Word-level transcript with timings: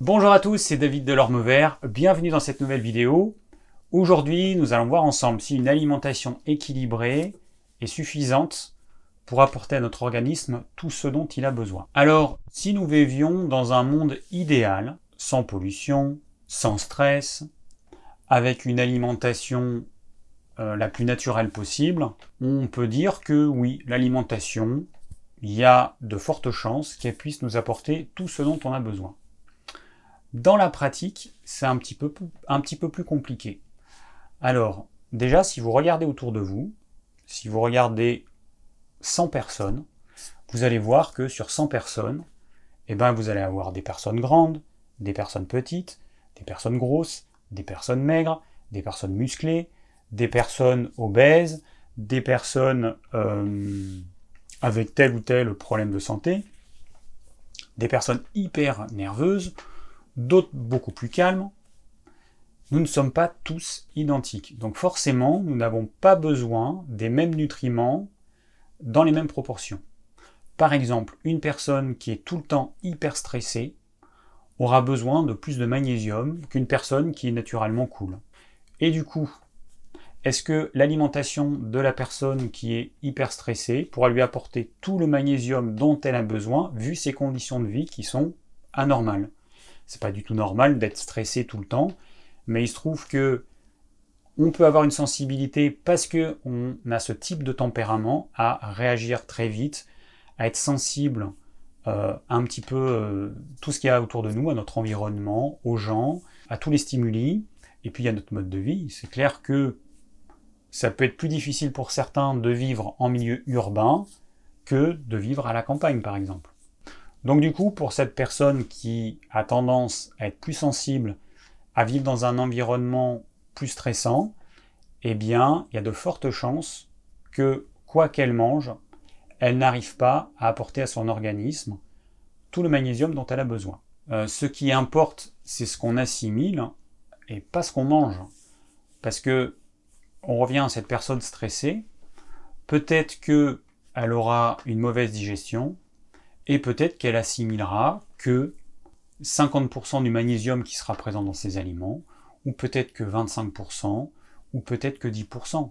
Bonjour 0.00 0.32
à 0.32 0.40
tous, 0.40 0.58
c'est 0.58 0.76
David 0.76 1.04
Delorme-Vert, 1.04 1.78
bienvenue 1.84 2.30
dans 2.30 2.40
cette 2.40 2.60
nouvelle 2.60 2.80
vidéo. 2.80 3.36
Aujourd'hui, 3.92 4.56
nous 4.56 4.72
allons 4.72 4.86
voir 4.86 5.04
ensemble 5.04 5.40
si 5.40 5.54
une 5.54 5.68
alimentation 5.68 6.40
équilibrée 6.46 7.32
est 7.80 7.86
suffisante 7.86 8.74
pour 9.24 9.40
apporter 9.40 9.76
à 9.76 9.80
notre 9.80 10.02
organisme 10.02 10.64
tout 10.74 10.90
ce 10.90 11.06
dont 11.06 11.26
il 11.26 11.44
a 11.44 11.52
besoin. 11.52 11.86
Alors, 11.94 12.40
si 12.50 12.74
nous 12.74 12.88
vivions 12.88 13.44
dans 13.44 13.72
un 13.72 13.84
monde 13.84 14.18
idéal, 14.32 14.98
sans 15.16 15.44
pollution, 15.44 16.18
sans 16.48 16.76
stress, 16.76 17.44
avec 18.28 18.64
une 18.64 18.80
alimentation 18.80 19.84
euh, 20.58 20.74
la 20.74 20.88
plus 20.88 21.04
naturelle 21.04 21.50
possible, 21.50 22.08
on 22.40 22.66
peut 22.66 22.88
dire 22.88 23.20
que 23.20 23.46
oui, 23.46 23.80
l'alimentation, 23.86 24.86
il 25.40 25.52
y 25.52 25.62
a 25.62 25.94
de 26.00 26.18
fortes 26.18 26.50
chances 26.50 26.96
qu'elle 26.96 27.14
puisse 27.14 27.42
nous 27.42 27.56
apporter 27.56 28.10
tout 28.16 28.26
ce 28.26 28.42
dont 28.42 28.58
on 28.64 28.72
a 28.72 28.80
besoin. 28.80 29.14
Dans 30.34 30.56
la 30.56 30.68
pratique, 30.68 31.32
c'est 31.44 31.64
un, 31.64 31.76
petit 31.78 31.94
peu, 31.94 32.12
un 32.48 32.60
petit 32.60 32.74
peu 32.74 32.88
plus 32.88 33.04
compliqué. 33.04 33.60
Alors, 34.40 34.88
déjà, 35.12 35.44
si 35.44 35.60
vous 35.60 35.70
regardez 35.70 36.06
autour 36.06 36.32
de 36.32 36.40
vous, 36.40 36.74
si 37.24 37.48
vous 37.48 37.60
regardez 37.60 38.24
100 39.00 39.28
personnes, 39.28 39.84
vous 40.50 40.64
allez 40.64 40.80
voir 40.80 41.14
que 41.14 41.28
sur 41.28 41.50
100 41.50 41.68
personnes, 41.68 42.24
eh 42.88 42.96
ben, 42.96 43.12
vous 43.12 43.28
allez 43.28 43.40
avoir 43.40 43.70
des 43.70 43.80
personnes 43.80 44.18
grandes, 44.18 44.60
des 44.98 45.12
personnes 45.12 45.46
petites, 45.46 46.00
des 46.34 46.44
personnes 46.44 46.78
grosses, 46.78 47.28
des 47.52 47.62
personnes 47.62 48.02
maigres, 48.02 48.42
des 48.72 48.82
personnes 48.82 49.14
musclées, 49.14 49.70
des 50.10 50.26
personnes 50.26 50.90
obèses, 50.98 51.62
des 51.96 52.20
personnes 52.20 52.96
euh, 53.14 54.00
avec 54.62 54.96
tel 54.96 55.14
ou 55.14 55.20
tel 55.20 55.54
problème 55.54 55.92
de 55.92 56.00
santé, 56.00 56.44
des 57.78 57.86
personnes 57.86 58.24
hyper 58.34 58.88
nerveuses, 58.90 59.54
d'autres 60.16 60.50
beaucoup 60.52 60.92
plus 60.92 61.08
calmes. 61.08 61.50
Nous 62.70 62.80
ne 62.80 62.86
sommes 62.86 63.12
pas 63.12 63.32
tous 63.44 63.88
identiques. 63.94 64.58
Donc 64.58 64.76
forcément, 64.76 65.40
nous 65.40 65.54
n'avons 65.54 65.88
pas 66.00 66.16
besoin 66.16 66.84
des 66.88 67.08
mêmes 67.08 67.34
nutriments 67.34 68.08
dans 68.80 69.04
les 69.04 69.12
mêmes 69.12 69.28
proportions. 69.28 69.80
Par 70.56 70.72
exemple, 70.72 71.16
une 71.24 71.40
personne 71.40 71.96
qui 71.96 72.10
est 72.10 72.24
tout 72.24 72.36
le 72.36 72.42
temps 72.42 72.74
hyper 72.82 73.16
stressée 73.16 73.74
aura 74.58 74.82
besoin 74.82 75.24
de 75.24 75.32
plus 75.32 75.58
de 75.58 75.66
magnésium 75.66 76.40
qu'une 76.46 76.66
personne 76.66 77.12
qui 77.12 77.28
est 77.28 77.32
naturellement 77.32 77.86
cool. 77.86 78.18
Et 78.80 78.90
du 78.90 79.04
coup, 79.04 79.30
est-ce 80.24 80.42
que 80.42 80.70
l'alimentation 80.74 81.50
de 81.50 81.78
la 81.80 81.92
personne 81.92 82.50
qui 82.50 82.74
est 82.74 82.92
hyper 83.02 83.32
stressée 83.32 83.84
pourra 83.84 84.08
lui 84.08 84.22
apporter 84.22 84.70
tout 84.80 84.98
le 84.98 85.06
magnésium 85.06 85.74
dont 85.74 86.00
elle 86.00 86.14
a 86.14 86.22
besoin 86.22 86.72
vu 86.76 86.94
ses 86.94 87.12
conditions 87.12 87.60
de 87.60 87.66
vie 87.66 87.84
qui 87.84 88.04
sont 88.04 88.32
anormales? 88.72 89.28
C'est 89.86 90.00
pas 90.00 90.12
du 90.12 90.22
tout 90.22 90.34
normal 90.34 90.78
d'être 90.78 90.96
stressé 90.96 91.46
tout 91.46 91.58
le 91.58 91.66
temps, 91.66 91.88
mais 92.46 92.62
il 92.62 92.68
se 92.68 92.74
trouve 92.74 93.06
que 93.06 93.44
on 94.36 94.50
peut 94.50 94.66
avoir 94.66 94.82
une 94.82 94.90
sensibilité 94.90 95.70
parce 95.70 96.06
que 96.06 96.38
on 96.44 96.76
a 96.90 96.98
ce 96.98 97.12
type 97.12 97.44
de 97.44 97.52
tempérament 97.52 98.30
à 98.34 98.72
réagir 98.72 99.26
très 99.26 99.48
vite, 99.48 99.86
à 100.38 100.46
être 100.46 100.56
sensible 100.56 101.32
euh, 101.86 102.14
un 102.28 102.42
petit 102.44 102.62
peu 102.62 102.76
euh, 102.76 103.30
tout 103.60 103.70
ce 103.70 103.78
qu'il 103.78 103.88
y 103.88 103.90
a 103.90 104.00
autour 104.00 104.22
de 104.22 104.32
nous, 104.32 104.50
à 104.50 104.54
notre 104.54 104.78
environnement, 104.78 105.60
aux 105.64 105.76
gens, 105.76 106.22
à 106.48 106.56
tous 106.56 106.70
les 106.70 106.78
stimuli, 106.78 107.44
et 107.84 107.90
puis 107.90 108.08
à 108.08 108.12
notre 108.12 108.32
mode 108.32 108.48
de 108.48 108.58
vie. 108.58 108.88
C'est 108.90 109.10
clair 109.10 109.42
que 109.42 109.78
ça 110.70 110.90
peut 110.90 111.04
être 111.04 111.16
plus 111.16 111.28
difficile 111.28 111.72
pour 111.72 111.90
certains 111.90 112.34
de 112.34 112.50
vivre 112.50 112.96
en 112.98 113.08
milieu 113.08 113.42
urbain 113.46 114.06
que 114.64 114.98
de 115.06 115.16
vivre 115.16 115.46
à 115.46 115.52
la 115.52 115.62
campagne, 115.62 116.00
par 116.00 116.16
exemple. 116.16 116.53
Donc 117.24 117.40
du 117.40 117.52
coup, 117.52 117.70
pour 117.70 117.92
cette 117.92 118.14
personne 118.14 118.66
qui 118.66 119.18
a 119.30 119.44
tendance 119.44 120.10
à 120.18 120.26
être 120.26 120.40
plus 120.40 120.52
sensible, 120.52 121.16
à 121.74 121.84
vivre 121.84 122.04
dans 122.04 122.24
un 122.24 122.38
environnement 122.38 123.22
plus 123.54 123.68
stressant, 123.68 124.34
eh 125.02 125.14
bien, 125.14 125.66
il 125.70 125.76
y 125.76 125.78
a 125.78 125.82
de 125.82 125.90
fortes 125.90 126.30
chances 126.30 126.88
que, 127.30 127.66
quoi 127.86 128.08
qu'elle 128.08 128.32
mange, 128.32 128.72
elle 129.38 129.58
n'arrive 129.58 129.96
pas 129.96 130.30
à 130.38 130.48
apporter 130.48 130.82
à 130.82 130.86
son 130.86 131.08
organisme 131.08 131.78
tout 132.50 132.62
le 132.62 132.68
magnésium 132.68 133.14
dont 133.14 133.26
elle 133.26 133.40
a 133.40 133.44
besoin. 133.44 133.80
Euh, 134.10 134.26
ce 134.26 134.46
qui 134.46 134.70
importe, 134.70 135.34
c'est 135.44 135.66
ce 135.66 135.76
qu'on 135.76 135.96
assimile 135.96 136.64
et 137.28 137.40
pas 137.40 137.62
ce 137.62 137.72
qu'on 137.72 137.84
mange. 137.84 138.20
Parce 139.02 139.20
que 139.20 139.56
on 140.22 140.38
revient 140.38 140.60
à 140.60 140.68
cette 140.68 140.88
personne 140.88 141.20
stressée, 141.20 141.84
peut-être 142.66 143.20
qu'elle 143.20 144.12
aura 144.12 144.56
une 144.64 144.78
mauvaise 144.78 145.12
digestion, 145.12 145.76
et 146.46 146.58
peut-être 146.58 146.98
qu'elle 146.98 147.16
assimilera 147.16 148.04
que 148.18 148.54
50% 149.22 150.02
du 150.02 150.10
magnésium 150.10 150.64
qui 150.64 150.76
sera 150.76 150.94
présent 150.94 151.22
dans 151.22 151.32
ces 151.32 151.58
aliments, 151.58 152.02
ou 152.44 152.52
peut-être 152.52 152.92
que 152.92 153.04
25%, 153.04 154.10
ou 154.52 154.60
peut-être 154.60 154.98
que 154.98 155.08
10%. 155.08 155.70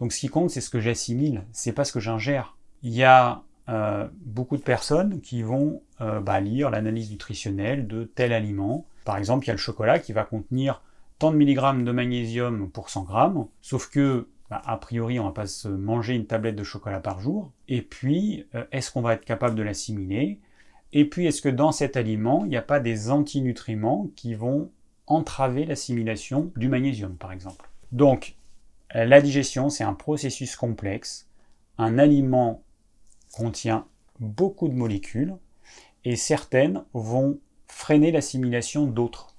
Donc 0.00 0.12
ce 0.12 0.20
qui 0.20 0.28
compte, 0.28 0.50
c'est 0.50 0.60
ce 0.60 0.70
que 0.70 0.80
j'assimile, 0.80 1.44
c'est 1.52 1.72
pas 1.72 1.84
ce 1.84 1.92
que 1.92 2.00
j'ingère. 2.00 2.56
Il 2.82 2.92
y 2.92 3.02
a 3.02 3.42
euh, 3.68 4.06
beaucoup 4.24 4.56
de 4.56 4.62
personnes 4.62 5.20
qui 5.20 5.42
vont 5.42 5.82
euh, 6.00 6.20
bah, 6.20 6.40
lire 6.40 6.70
l'analyse 6.70 7.10
nutritionnelle 7.10 7.86
de 7.86 8.04
tel 8.04 8.32
aliment. 8.32 8.86
Par 9.04 9.16
exemple, 9.16 9.44
il 9.44 9.48
y 9.48 9.50
a 9.50 9.54
le 9.54 9.58
chocolat 9.58 9.98
qui 9.98 10.12
va 10.12 10.24
contenir 10.24 10.82
tant 11.18 11.32
de 11.32 11.36
milligrammes 11.36 11.84
de 11.84 11.90
magnésium 11.90 12.70
pour 12.70 12.90
100 12.90 13.02
grammes, 13.02 13.46
sauf 13.60 13.90
que 13.90 14.28
bah, 14.50 14.62
a 14.64 14.76
priori, 14.78 15.20
on 15.20 15.24
va 15.24 15.32
pas 15.32 15.46
se 15.46 15.68
manger 15.68 16.14
une 16.14 16.26
tablette 16.26 16.56
de 16.56 16.64
chocolat 16.64 17.00
par 17.00 17.20
jour. 17.20 17.52
Et 17.68 17.82
puis, 17.82 18.46
euh, 18.54 18.64
est-ce 18.72 18.90
qu'on 18.90 19.02
va 19.02 19.14
être 19.14 19.24
capable 19.24 19.54
de 19.54 19.62
l'assimiler? 19.62 20.40
Et 20.92 21.04
puis, 21.04 21.26
est-ce 21.26 21.42
que 21.42 21.48
dans 21.48 21.72
cet 21.72 21.96
aliment, 21.96 22.44
il 22.44 22.50
n'y 22.50 22.56
a 22.56 22.62
pas 22.62 22.80
des 22.80 23.10
antinutriments 23.10 24.08
qui 24.16 24.34
vont 24.34 24.70
entraver 25.06 25.66
l'assimilation 25.66 26.50
du 26.56 26.68
magnésium, 26.68 27.16
par 27.16 27.32
exemple? 27.32 27.68
Donc, 27.92 28.36
la 28.94 29.20
digestion, 29.20 29.68
c'est 29.68 29.84
un 29.84 29.92
processus 29.92 30.56
complexe. 30.56 31.28
Un 31.76 31.98
aliment 31.98 32.62
contient 33.32 33.86
beaucoup 34.18 34.68
de 34.68 34.74
molécules 34.74 35.36
et 36.04 36.16
certaines 36.16 36.84
vont 36.94 37.38
freiner 37.66 38.10
l'assimilation 38.10 38.86
d'autres. 38.86 39.36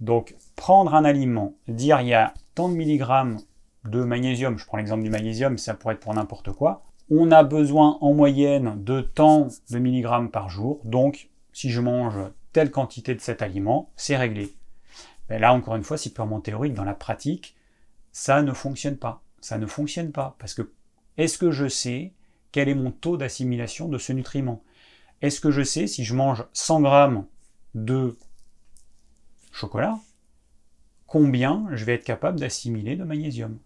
Donc, 0.00 0.34
prendre 0.56 0.94
un 0.94 1.04
aliment, 1.04 1.54
dire 1.68 2.00
il 2.00 2.08
y 2.08 2.14
a 2.14 2.34
tant 2.54 2.68
de 2.68 2.74
milligrammes 2.74 3.38
de 3.84 4.02
magnésium, 4.02 4.58
je 4.58 4.66
prends 4.66 4.78
l'exemple 4.78 5.02
du 5.02 5.10
magnésium, 5.10 5.58
ça 5.58 5.74
pourrait 5.74 5.94
être 5.94 6.00
pour 6.00 6.14
n'importe 6.14 6.52
quoi, 6.52 6.84
on 7.10 7.30
a 7.30 7.42
besoin 7.42 7.98
en 8.00 8.12
moyenne 8.12 8.82
de 8.84 9.00
tant 9.00 9.48
de 9.70 9.78
milligrammes 9.78 10.30
par 10.30 10.50
jour, 10.50 10.80
donc 10.84 11.30
si 11.52 11.70
je 11.70 11.80
mange 11.80 12.18
telle 12.52 12.70
quantité 12.70 13.14
de 13.14 13.20
cet 13.20 13.42
aliment, 13.42 13.90
c'est 13.96 14.16
réglé. 14.16 14.54
Mais 15.28 15.38
là, 15.38 15.52
encore 15.52 15.76
une 15.76 15.84
fois, 15.84 15.98
c'est 15.98 16.12
purement 16.14 16.40
théorique. 16.40 16.74
Dans 16.74 16.84
la 16.84 16.94
pratique, 16.94 17.56
ça 18.12 18.42
ne 18.42 18.52
fonctionne 18.52 18.96
pas. 18.96 19.22
Ça 19.40 19.58
ne 19.58 19.66
fonctionne 19.66 20.12
pas. 20.12 20.36
Parce 20.38 20.54
que 20.54 20.72
est-ce 21.16 21.38
que 21.38 21.50
je 21.50 21.68
sais 21.68 22.14
quel 22.52 22.68
est 22.68 22.74
mon 22.74 22.90
taux 22.90 23.16
d'assimilation 23.16 23.88
de 23.88 23.98
ce 23.98 24.12
nutriment? 24.12 24.62
Est-ce 25.20 25.40
que 25.40 25.50
je 25.50 25.62
sais 25.62 25.86
si 25.86 26.04
je 26.04 26.14
mange 26.14 26.44
100 26.52 26.80
grammes 26.80 27.26
de 27.74 28.16
chocolat, 29.52 29.98
combien 31.06 31.66
je 31.72 31.84
vais 31.84 31.94
être 31.94 32.04
capable 32.04 32.40
d'assimiler 32.40 32.96
de 32.96 33.04
magnésium? 33.04 33.58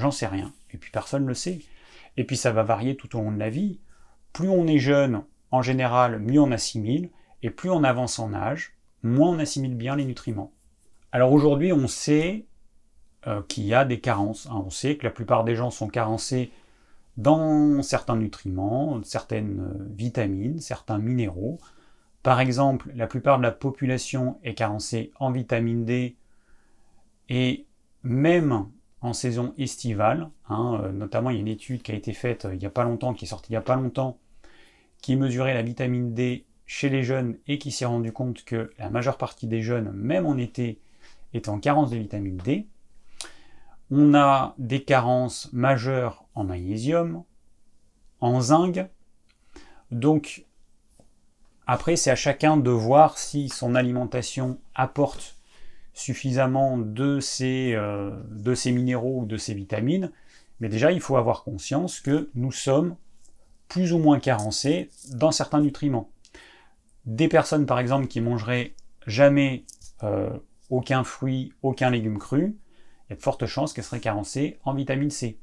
J'en 0.00 0.10
sais 0.10 0.26
rien. 0.26 0.52
Et 0.72 0.78
puis 0.78 0.90
personne 0.90 1.24
ne 1.24 1.28
le 1.28 1.34
sait. 1.34 1.60
Et 2.16 2.24
puis 2.24 2.36
ça 2.36 2.52
va 2.52 2.62
varier 2.62 2.96
tout 2.96 3.16
au 3.16 3.20
long 3.20 3.32
de 3.32 3.38
la 3.38 3.50
vie. 3.50 3.80
Plus 4.32 4.48
on 4.48 4.66
est 4.66 4.78
jeune, 4.78 5.22
en 5.50 5.60
général, 5.60 6.18
mieux 6.20 6.40
on 6.40 6.52
assimile. 6.52 7.10
Et 7.42 7.50
plus 7.50 7.70
on 7.70 7.84
avance 7.84 8.18
en 8.18 8.32
âge, 8.32 8.72
moins 9.02 9.30
on 9.30 9.38
assimile 9.38 9.74
bien 9.74 9.96
les 9.96 10.06
nutriments. 10.06 10.52
Alors 11.12 11.32
aujourd'hui, 11.32 11.72
on 11.72 11.86
sait 11.86 12.46
euh, 13.26 13.42
qu'il 13.42 13.64
y 13.64 13.74
a 13.74 13.84
des 13.84 14.00
carences. 14.00 14.46
Hein. 14.46 14.62
On 14.64 14.70
sait 14.70 14.96
que 14.96 15.04
la 15.04 15.10
plupart 15.10 15.44
des 15.44 15.54
gens 15.54 15.70
sont 15.70 15.88
carencés 15.88 16.50
dans 17.18 17.82
certains 17.82 18.16
nutriments, 18.16 19.02
certaines 19.02 19.60
euh, 19.60 19.86
vitamines, 19.90 20.60
certains 20.60 20.98
minéraux. 20.98 21.58
Par 22.22 22.40
exemple, 22.40 22.90
la 22.94 23.06
plupart 23.06 23.36
de 23.36 23.42
la 23.42 23.52
population 23.52 24.38
est 24.44 24.54
carencée 24.54 25.12
en 25.20 25.30
vitamine 25.30 25.84
D 25.84 26.16
et 27.28 27.66
même 28.02 28.66
en 29.00 29.12
saison 29.12 29.54
estivale. 29.58 30.30
Hein, 30.48 30.80
euh, 30.82 30.92
notamment, 30.92 31.30
il 31.30 31.36
y 31.36 31.38
a 31.38 31.40
une 31.40 31.48
étude 31.48 31.82
qui 31.82 31.92
a 31.92 31.94
été 31.94 32.12
faite 32.12 32.44
euh, 32.44 32.54
il 32.54 32.58
n'y 32.58 32.66
a 32.66 32.70
pas 32.70 32.84
longtemps, 32.84 33.14
qui 33.14 33.24
est 33.24 33.28
sortie 33.28 33.50
il 33.50 33.54
n'y 33.54 33.58
a 33.58 33.62
pas 33.62 33.76
longtemps, 33.76 34.18
qui 35.00 35.16
mesurait 35.16 35.54
la 35.54 35.62
vitamine 35.62 36.14
D 36.14 36.46
chez 36.66 36.88
les 36.88 37.02
jeunes 37.02 37.36
et 37.48 37.58
qui 37.58 37.72
s'est 37.72 37.84
rendu 37.84 38.12
compte 38.12 38.44
que 38.44 38.70
la 38.78 38.90
majeure 38.90 39.16
partie 39.16 39.46
des 39.46 39.62
jeunes, 39.62 39.90
même 39.92 40.26
en 40.26 40.36
été, 40.36 40.80
est 41.32 41.48
en 41.48 41.58
carence 41.58 41.90
de 41.90 41.96
vitamine 41.96 42.36
D. 42.38 42.68
On 43.90 44.14
a 44.14 44.54
des 44.58 44.84
carences 44.84 45.52
majeures 45.52 46.24
en 46.34 46.44
magnésium, 46.44 47.24
en 48.20 48.40
zinc. 48.40 48.86
Donc, 49.90 50.44
après, 51.66 51.96
c'est 51.96 52.10
à 52.10 52.16
chacun 52.16 52.56
de 52.56 52.70
voir 52.70 53.18
si 53.18 53.48
son 53.48 53.74
alimentation 53.74 54.60
apporte 54.74 55.39
suffisamment 55.92 56.78
de 56.78 57.20
ces, 57.20 57.72
euh, 57.74 58.10
de 58.30 58.54
ces 58.54 58.72
minéraux 58.72 59.22
ou 59.22 59.26
de 59.26 59.36
ces 59.36 59.54
vitamines, 59.54 60.10
mais 60.60 60.68
déjà 60.68 60.92
il 60.92 61.00
faut 61.00 61.16
avoir 61.16 61.42
conscience 61.42 62.00
que 62.00 62.30
nous 62.34 62.52
sommes 62.52 62.96
plus 63.68 63.92
ou 63.92 63.98
moins 63.98 64.18
carencés 64.18 64.90
dans 65.12 65.30
certains 65.30 65.60
nutriments. 65.60 66.10
Des 67.06 67.28
personnes, 67.28 67.66
par 67.66 67.78
exemple, 67.78 68.06
qui 68.06 68.20
mangeraient 68.20 68.74
jamais 69.06 69.64
euh, 70.02 70.30
aucun 70.68 71.04
fruit, 71.04 71.52
aucun 71.62 71.90
légume 71.90 72.18
cru, 72.18 72.56
il 73.08 73.10
y 73.10 73.12
a 73.14 73.16
de 73.16 73.22
fortes 73.22 73.46
chances 73.46 73.72
qu'elles 73.72 73.84
seraient 73.84 74.00
carencées 74.00 74.58
en 74.64 74.74
vitamine 74.74 75.10
C. 75.10 75.38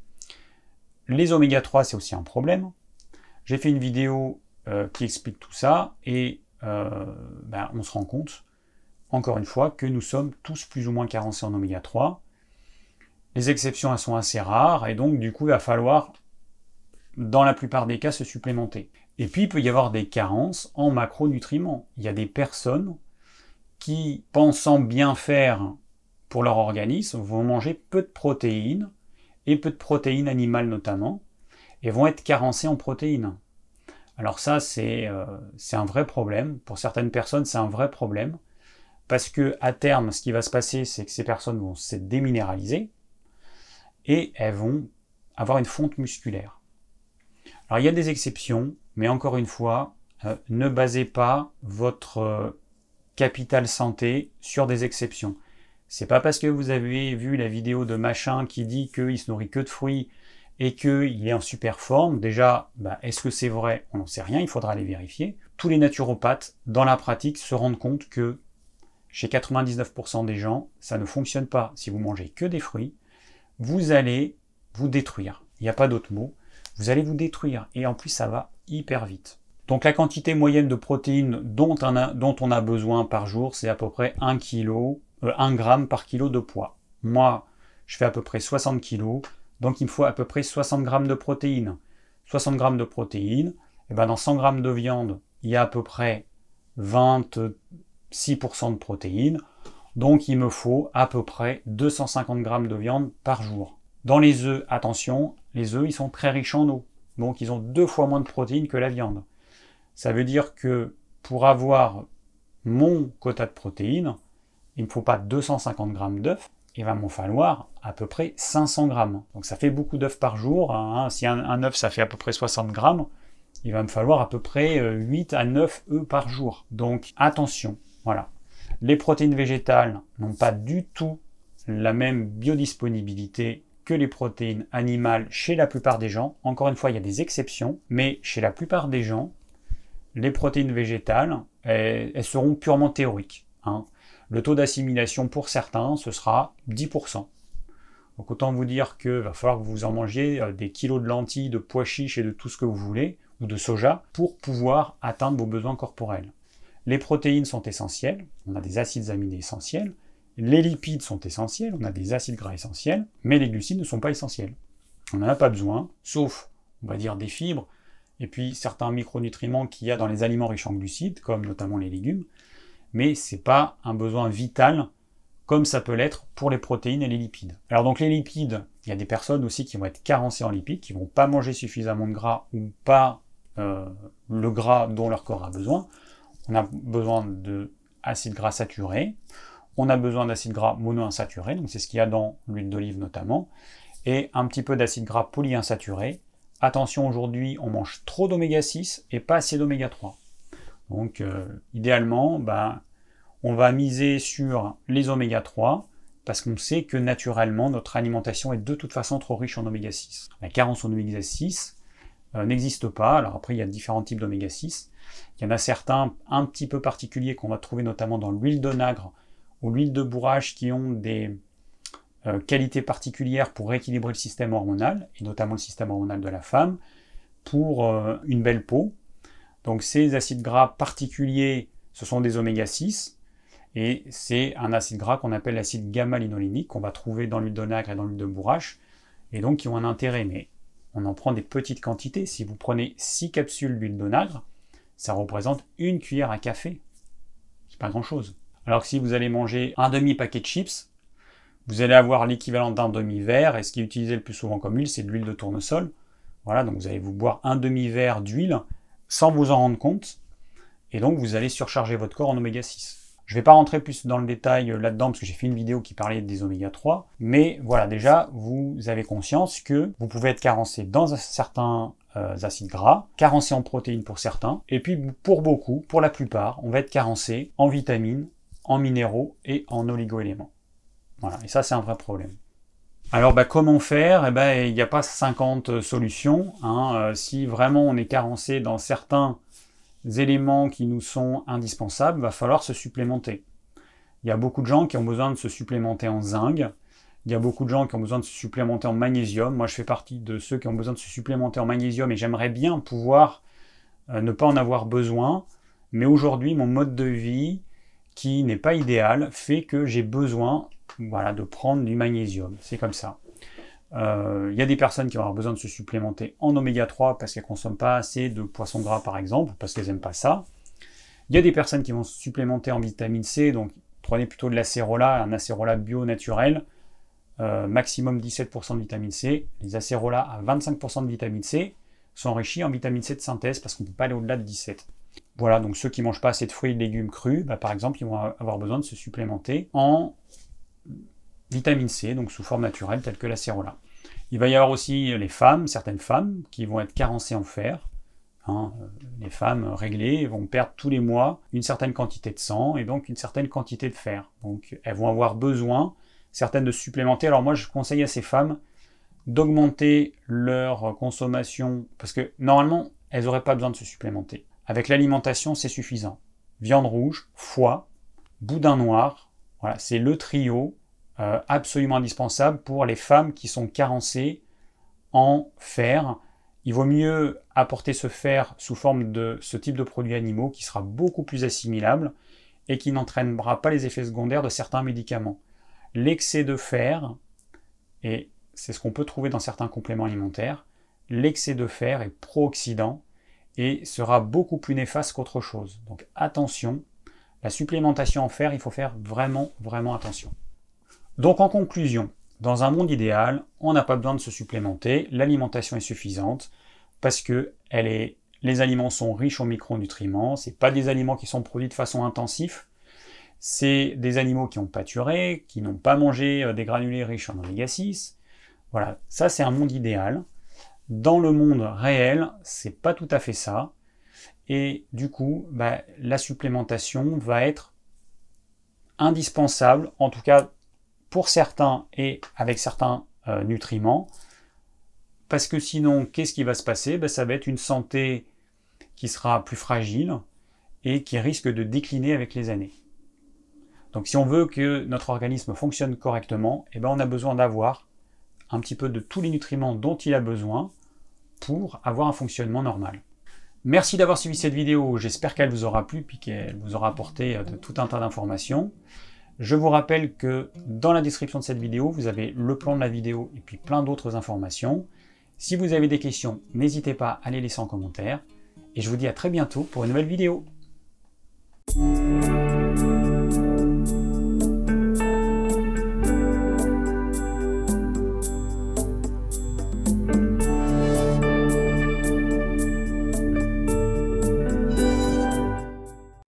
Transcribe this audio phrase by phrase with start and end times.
[1.07, 2.71] Les oméga 3, c'est aussi un problème.
[3.45, 8.43] J'ai fait une vidéo euh, qui explique tout ça et ben, on se rend compte,
[9.09, 12.21] encore une fois, que nous sommes tous plus ou moins carencés en oméga 3.
[13.35, 16.13] Les exceptions, elles sont assez rares et donc du coup, il va falloir,
[17.15, 18.89] dans la plupart des cas, se supplémenter.
[19.17, 21.87] Et puis, il peut y avoir des carences en macronutriments.
[21.97, 22.95] Il y a des personnes
[23.79, 25.73] qui, pensant bien faire
[26.29, 28.89] pour leur organisme, vont manger peu de protéines,
[29.45, 31.21] et peu de protéines animales notamment,
[31.81, 33.35] et vont être carencées en protéines.
[34.17, 35.25] Alors ça, euh,
[35.57, 36.59] c'est un vrai problème.
[36.59, 38.37] Pour certaines personnes, c'est un vrai problème.
[39.07, 41.95] Parce que à terme, ce qui va se passer, c'est que ces personnes vont se
[41.95, 42.91] déminéraliser
[44.05, 44.89] et elles vont
[45.35, 46.59] avoir une fonte musculaire.
[47.69, 49.95] Alors il y a des exceptions, mais encore une fois,
[50.25, 52.59] euh, ne basez pas votre euh,
[53.15, 55.35] capital santé sur des exceptions.
[55.87, 59.31] C'est pas parce que vous avez vu la vidéo de machin qui dit qu'il se
[59.31, 60.09] nourrit que de fruits
[60.59, 63.85] et qu'il est en super forme, déjà, bah, est-ce que c'est vrai?
[63.93, 65.37] On n'en sait rien, il faudra aller vérifier.
[65.55, 68.39] Tous les naturopathes, dans la pratique, se rendent compte que
[69.09, 71.71] chez 99% des gens, ça ne fonctionne pas.
[71.75, 72.93] Si vous mangez que des fruits,
[73.59, 74.37] vous allez
[74.73, 75.43] vous détruire.
[75.59, 76.35] Il n'y a pas d'autre mot.
[76.77, 77.67] Vous allez vous détruire.
[77.73, 79.39] Et en plus, ça va hyper vite.
[79.67, 83.89] Donc la quantité moyenne de protéines dont on a, besoin par jour, c'est à peu
[83.89, 86.77] près 1 kg, 1 g par kilo de poids.
[87.03, 87.45] Moi,
[87.85, 89.21] je fais à peu près 60 kg,
[89.59, 91.77] donc il me faut à peu près 60 g de protéines.
[92.27, 93.53] 60 g de protéines,
[93.89, 96.25] et ben dans 100 g de viande, il y a à peu près
[98.11, 99.39] 26% de protéines.
[99.95, 103.79] Donc il me faut à peu près 250 g de viande par jour.
[104.05, 106.85] Dans les œufs, attention, les œufs, ils sont très riches en eau.
[107.17, 109.23] Donc ils ont deux fois moins de protéines que la viande.
[109.95, 112.05] Ça veut dire que pour avoir
[112.63, 114.15] mon quota de protéines,
[114.75, 118.87] il ne faut pas 250 grammes d'œufs, il va m'en falloir à peu près 500
[118.87, 119.23] grammes.
[119.33, 120.75] Donc ça fait beaucoup d'œufs par jour.
[120.75, 121.09] Hein.
[121.09, 123.07] Si un, œuf ça fait à peu près 60 grammes,
[123.63, 126.65] il va me falloir à peu près 8 euh, à 9 œufs par jour.
[126.69, 127.77] Donc attention,
[128.07, 128.29] voilà.
[128.81, 131.19] Les protéines végétales n'ont pas du tout
[131.67, 136.37] la même biodisponibilité que les protéines animales chez la plupart des gens.
[136.43, 139.33] Encore une fois, il y a des exceptions, mais chez la plupart des gens,
[140.15, 143.45] les protéines végétales, elles, seront purement théoriques.
[143.65, 143.83] Hein.
[144.29, 147.27] Le taux d'assimilation pour certains, ce sera 10%.
[148.17, 151.07] Donc autant vous dire qu'il va falloir que vous en mangiez euh, des kilos de
[151.07, 154.37] lentilles, de pois chiches et de tout ce que vous voulez, ou de soja, pour
[154.37, 156.31] pouvoir atteindre vos besoins corporels.
[156.87, 159.93] Les protéines sont essentielles, on a des acides aminés essentiels,
[160.37, 163.99] les lipides sont essentiels, on a des acides gras essentiels, mais les glucides ne sont
[163.99, 164.53] pas essentiels.
[165.13, 166.49] On n'en a pas besoin, sauf,
[166.83, 167.67] on va dire, des fibres,
[168.21, 171.77] et puis certains micronutriments qu'il y a dans les aliments riches en glucides, comme notamment
[171.77, 172.23] les légumes,
[172.93, 174.87] mais ce n'est pas un besoin vital
[175.45, 177.57] comme ça peut l'être pour les protéines et les lipides.
[177.69, 180.51] Alors donc les lipides, il y a des personnes aussi qui vont être carencées en
[180.51, 183.21] lipides, qui vont pas manger suffisamment de gras ou pas
[183.57, 183.87] euh,
[184.29, 185.87] le gras dont leur corps a besoin.
[186.49, 189.15] On a besoin d'acides gras saturés,
[189.75, 192.97] on a besoin d'acides gras monoinsaturés, donc c'est ce qu'il y a dans l'huile d'olive
[192.97, 193.49] notamment,
[194.05, 196.21] et un petit peu d'acides gras polyinsaturés,
[196.61, 200.17] attention aujourd'hui, on mange trop d'oméga 6 et pas assez d'oméga 3.
[200.89, 202.81] Donc euh, idéalement, ben,
[203.43, 205.87] on va miser sur les oméga 3
[206.25, 209.91] parce qu'on sait que naturellement notre alimentation est de toute façon trop riche en oméga
[209.91, 210.29] 6.
[210.41, 211.76] La carence en oméga 6 euh,
[212.35, 213.17] n'existe pas.
[213.17, 214.91] Alors après, il y a différents types d'oméga 6.
[215.39, 218.61] Il y en a certains un petit peu particuliers qu'on va trouver notamment dans l'huile
[218.61, 219.13] d'onagre
[219.61, 221.37] ou l'huile de bourrage qui ont des
[222.25, 226.41] euh, qualités particulières pour rééquilibrer le système hormonal, et notamment le système hormonal de la
[226.41, 226.77] femme,
[227.43, 228.93] pour euh, une belle peau.
[229.63, 233.17] Donc ces acides gras particuliers, ce sont des oméga 6,
[233.75, 237.91] et c'est un acide gras qu'on appelle l'acide gamma-linolénique, qu'on va trouver dans l'huile d'onagre
[237.91, 238.79] et dans l'huile de bourrache,
[239.31, 240.49] et donc qui ont un intérêt, mais
[240.93, 242.25] on en prend des petites quantités.
[242.25, 244.43] Si vous prenez 6 capsules d'huile d'onagre,
[244.95, 246.81] ça représente une cuillère à café.
[247.69, 248.35] C'est pas grand chose.
[248.65, 250.89] Alors que si vous allez manger un demi paquet de chips,
[251.67, 254.77] vous allez avoir l'équivalent d'un demi-verre, et ce qui est utilisé le plus souvent comme
[254.77, 255.91] huile, c'est de l'huile de tournesol.
[256.45, 258.59] Voilà, donc vous allez vous boire un demi-verre d'huile
[259.09, 260.19] sans vous en rendre compte,
[260.91, 263.06] et donc vous allez surcharger votre corps en oméga 6.
[263.27, 265.53] Je ne vais pas rentrer plus dans le détail là-dedans parce que j'ai fait une
[265.53, 270.29] vidéo qui parlait des oméga 3, mais voilà, déjà, vous avez conscience que vous pouvez
[270.29, 275.41] être carencé dans certains euh, acides gras, carencé en protéines pour certains, et puis pour
[275.41, 278.29] beaucoup, pour la plupart, on va être carencé en vitamines,
[278.63, 280.51] en minéraux et en oligoéléments.
[281.19, 282.31] Voilà, et ça c'est un vrai problème.
[283.11, 284.25] Alors bah, comment faire?
[284.25, 286.53] Eh ben, il n'y a pas 50 solutions.
[286.63, 286.93] Hein.
[286.95, 289.37] Euh, si vraiment on est carencé dans certains
[290.07, 293.43] éléments qui nous sont indispensables, va falloir se supplémenter.
[294.23, 296.59] Il y a beaucoup de gens qui ont besoin de se supplémenter en zinc.
[297.25, 299.55] Il y a beaucoup de gens qui ont besoin de se supplémenter en magnésium.
[299.55, 302.17] Moi, je fais partie de ceux qui ont besoin de se supplémenter en magnésium et
[302.17, 303.43] j'aimerais bien pouvoir
[304.09, 305.45] euh, ne pas en avoir besoin.
[305.91, 307.61] Mais aujourd'hui, mon mode de vie,
[308.15, 312.55] qui n'est pas idéal, fait que j'ai besoin voilà, de prendre du magnésium.
[312.59, 313.19] C'est comme ça.
[313.93, 316.85] Euh, il y a des personnes qui vont avoir besoin de se supplémenter en oméga
[316.85, 319.99] 3 parce qu'elles ne consomment pas assez de poissons gras par exemple, parce qu'elles n'aiment
[319.99, 320.45] pas ça.
[321.29, 324.49] Il y a des personnes qui vont se supplémenter en vitamine C, donc prenez plutôt
[324.49, 326.65] de l'acérola, un acérola bio naturel,
[327.39, 329.47] euh, maximum 17% de vitamine C.
[329.61, 331.75] Les acérolas à 25% de vitamine C
[332.15, 334.43] sont enrichis en vitamine C de synthèse parce qu'on ne peut pas aller au-delà de
[334.43, 334.87] 17.
[335.37, 337.57] Voilà, donc ceux qui ne mangent pas assez de fruits et de légumes crus, bah,
[337.57, 340.15] par exemple, ils vont avoir besoin de se supplémenter en
[341.51, 343.77] vitamine C, donc sous forme naturelle, telle que l'acérola.
[344.31, 347.87] Il va y avoir aussi les femmes, certaines femmes, qui vont être carencées en fer.
[348.47, 348.87] Hein, euh,
[349.19, 353.09] les femmes réglées vont perdre tous les mois une certaine quantité de sang et donc
[353.09, 354.31] une certaine quantité de fer.
[354.43, 355.95] Donc elles vont avoir besoin,
[356.31, 357.27] certaines, de supplémenter.
[357.27, 358.59] Alors moi, je conseille à ces femmes
[359.25, 364.45] d'augmenter leur consommation, parce que normalement, elles n'auraient pas besoin de se supplémenter.
[364.65, 366.19] Avec l'alimentation, c'est suffisant.
[366.61, 367.89] Viande rouge, foie,
[368.41, 369.29] boudin noir,
[369.61, 370.77] voilà, c'est le trio
[371.19, 374.43] euh, absolument indispensable pour les femmes qui sont carencées
[375.13, 376.17] en fer.
[376.63, 380.63] Il vaut mieux apporter ce fer sous forme de ce type de produits animaux qui
[380.63, 382.13] sera beaucoup plus assimilable
[382.67, 385.39] et qui n'entraînera pas les effets secondaires de certains médicaments.
[385.93, 387.15] L'excès de fer,
[388.03, 390.65] et c'est ce qu'on peut trouver dans certains compléments alimentaires,
[391.09, 393.01] l'excès de fer est pro-oxydant
[393.57, 395.81] et sera beaucoup plus néfaste qu'autre chose.
[395.87, 396.83] Donc attention,
[397.41, 400.31] la supplémentation en fer, il faut faire vraiment, vraiment attention.
[401.17, 405.75] Donc en conclusion, dans un monde idéal, on n'a pas besoin de se supplémenter, l'alimentation
[405.77, 406.51] est suffisante
[407.01, 411.69] parce que les aliments sont riches en micronutriments, ce pas des aliments qui sont produits
[411.69, 412.65] de façon intensive,
[413.39, 417.37] c'est des animaux qui ont pâturé, qui n'ont pas mangé euh, des granulés riches en
[417.37, 418.17] oméga 6.
[418.71, 420.23] Voilà, ça c'est un monde idéal.
[420.89, 423.73] Dans le monde réel, c'est pas tout à fait ça.
[424.49, 427.73] Et du coup, bah, la supplémentation va être
[428.97, 430.49] indispensable, en tout cas
[431.09, 434.07] pour certains et avec certains euh, nutriments,
[435.29, 436.97] parce que sinon, qu'est-ce qui va se passer?
[436.97, 438.25] Ben, Ça va être une santé
[438.95, 440.19] qui sera plus fragile
[440.83, 442.71] et qui risque de décliner avec les années.
[443.93, 447.87] Donc si on veut que notre organisme fonctionne correctement, eh ben, on a besoin d'avoir
[448.49, 450.71] un petit peu de tous les nutriments dont il a besoin
[451.39, 453.01] pour avoir un fonctionnement normal.
[453.63, 457.35] Merci d'avoir suivi cette vidéo, j'espère qu'elle vous aura plu et qu'elle vous aura apporté
[457.35, 458.71] euh, tout un tas d'informations.
[459.39, 462.79] Je vous rappelle que dans la description de cette vidéo, vous avez le plan de
[462.79, 464.87] la vidéo et puis plein d'autres informations.
[465.37, 468.23] Si vous avez des questions, n'hésitez pas à les laisser en commentaire.
[468.75, 470.43] Et je vous dis à très bientôt pour une nouvelle vidéo.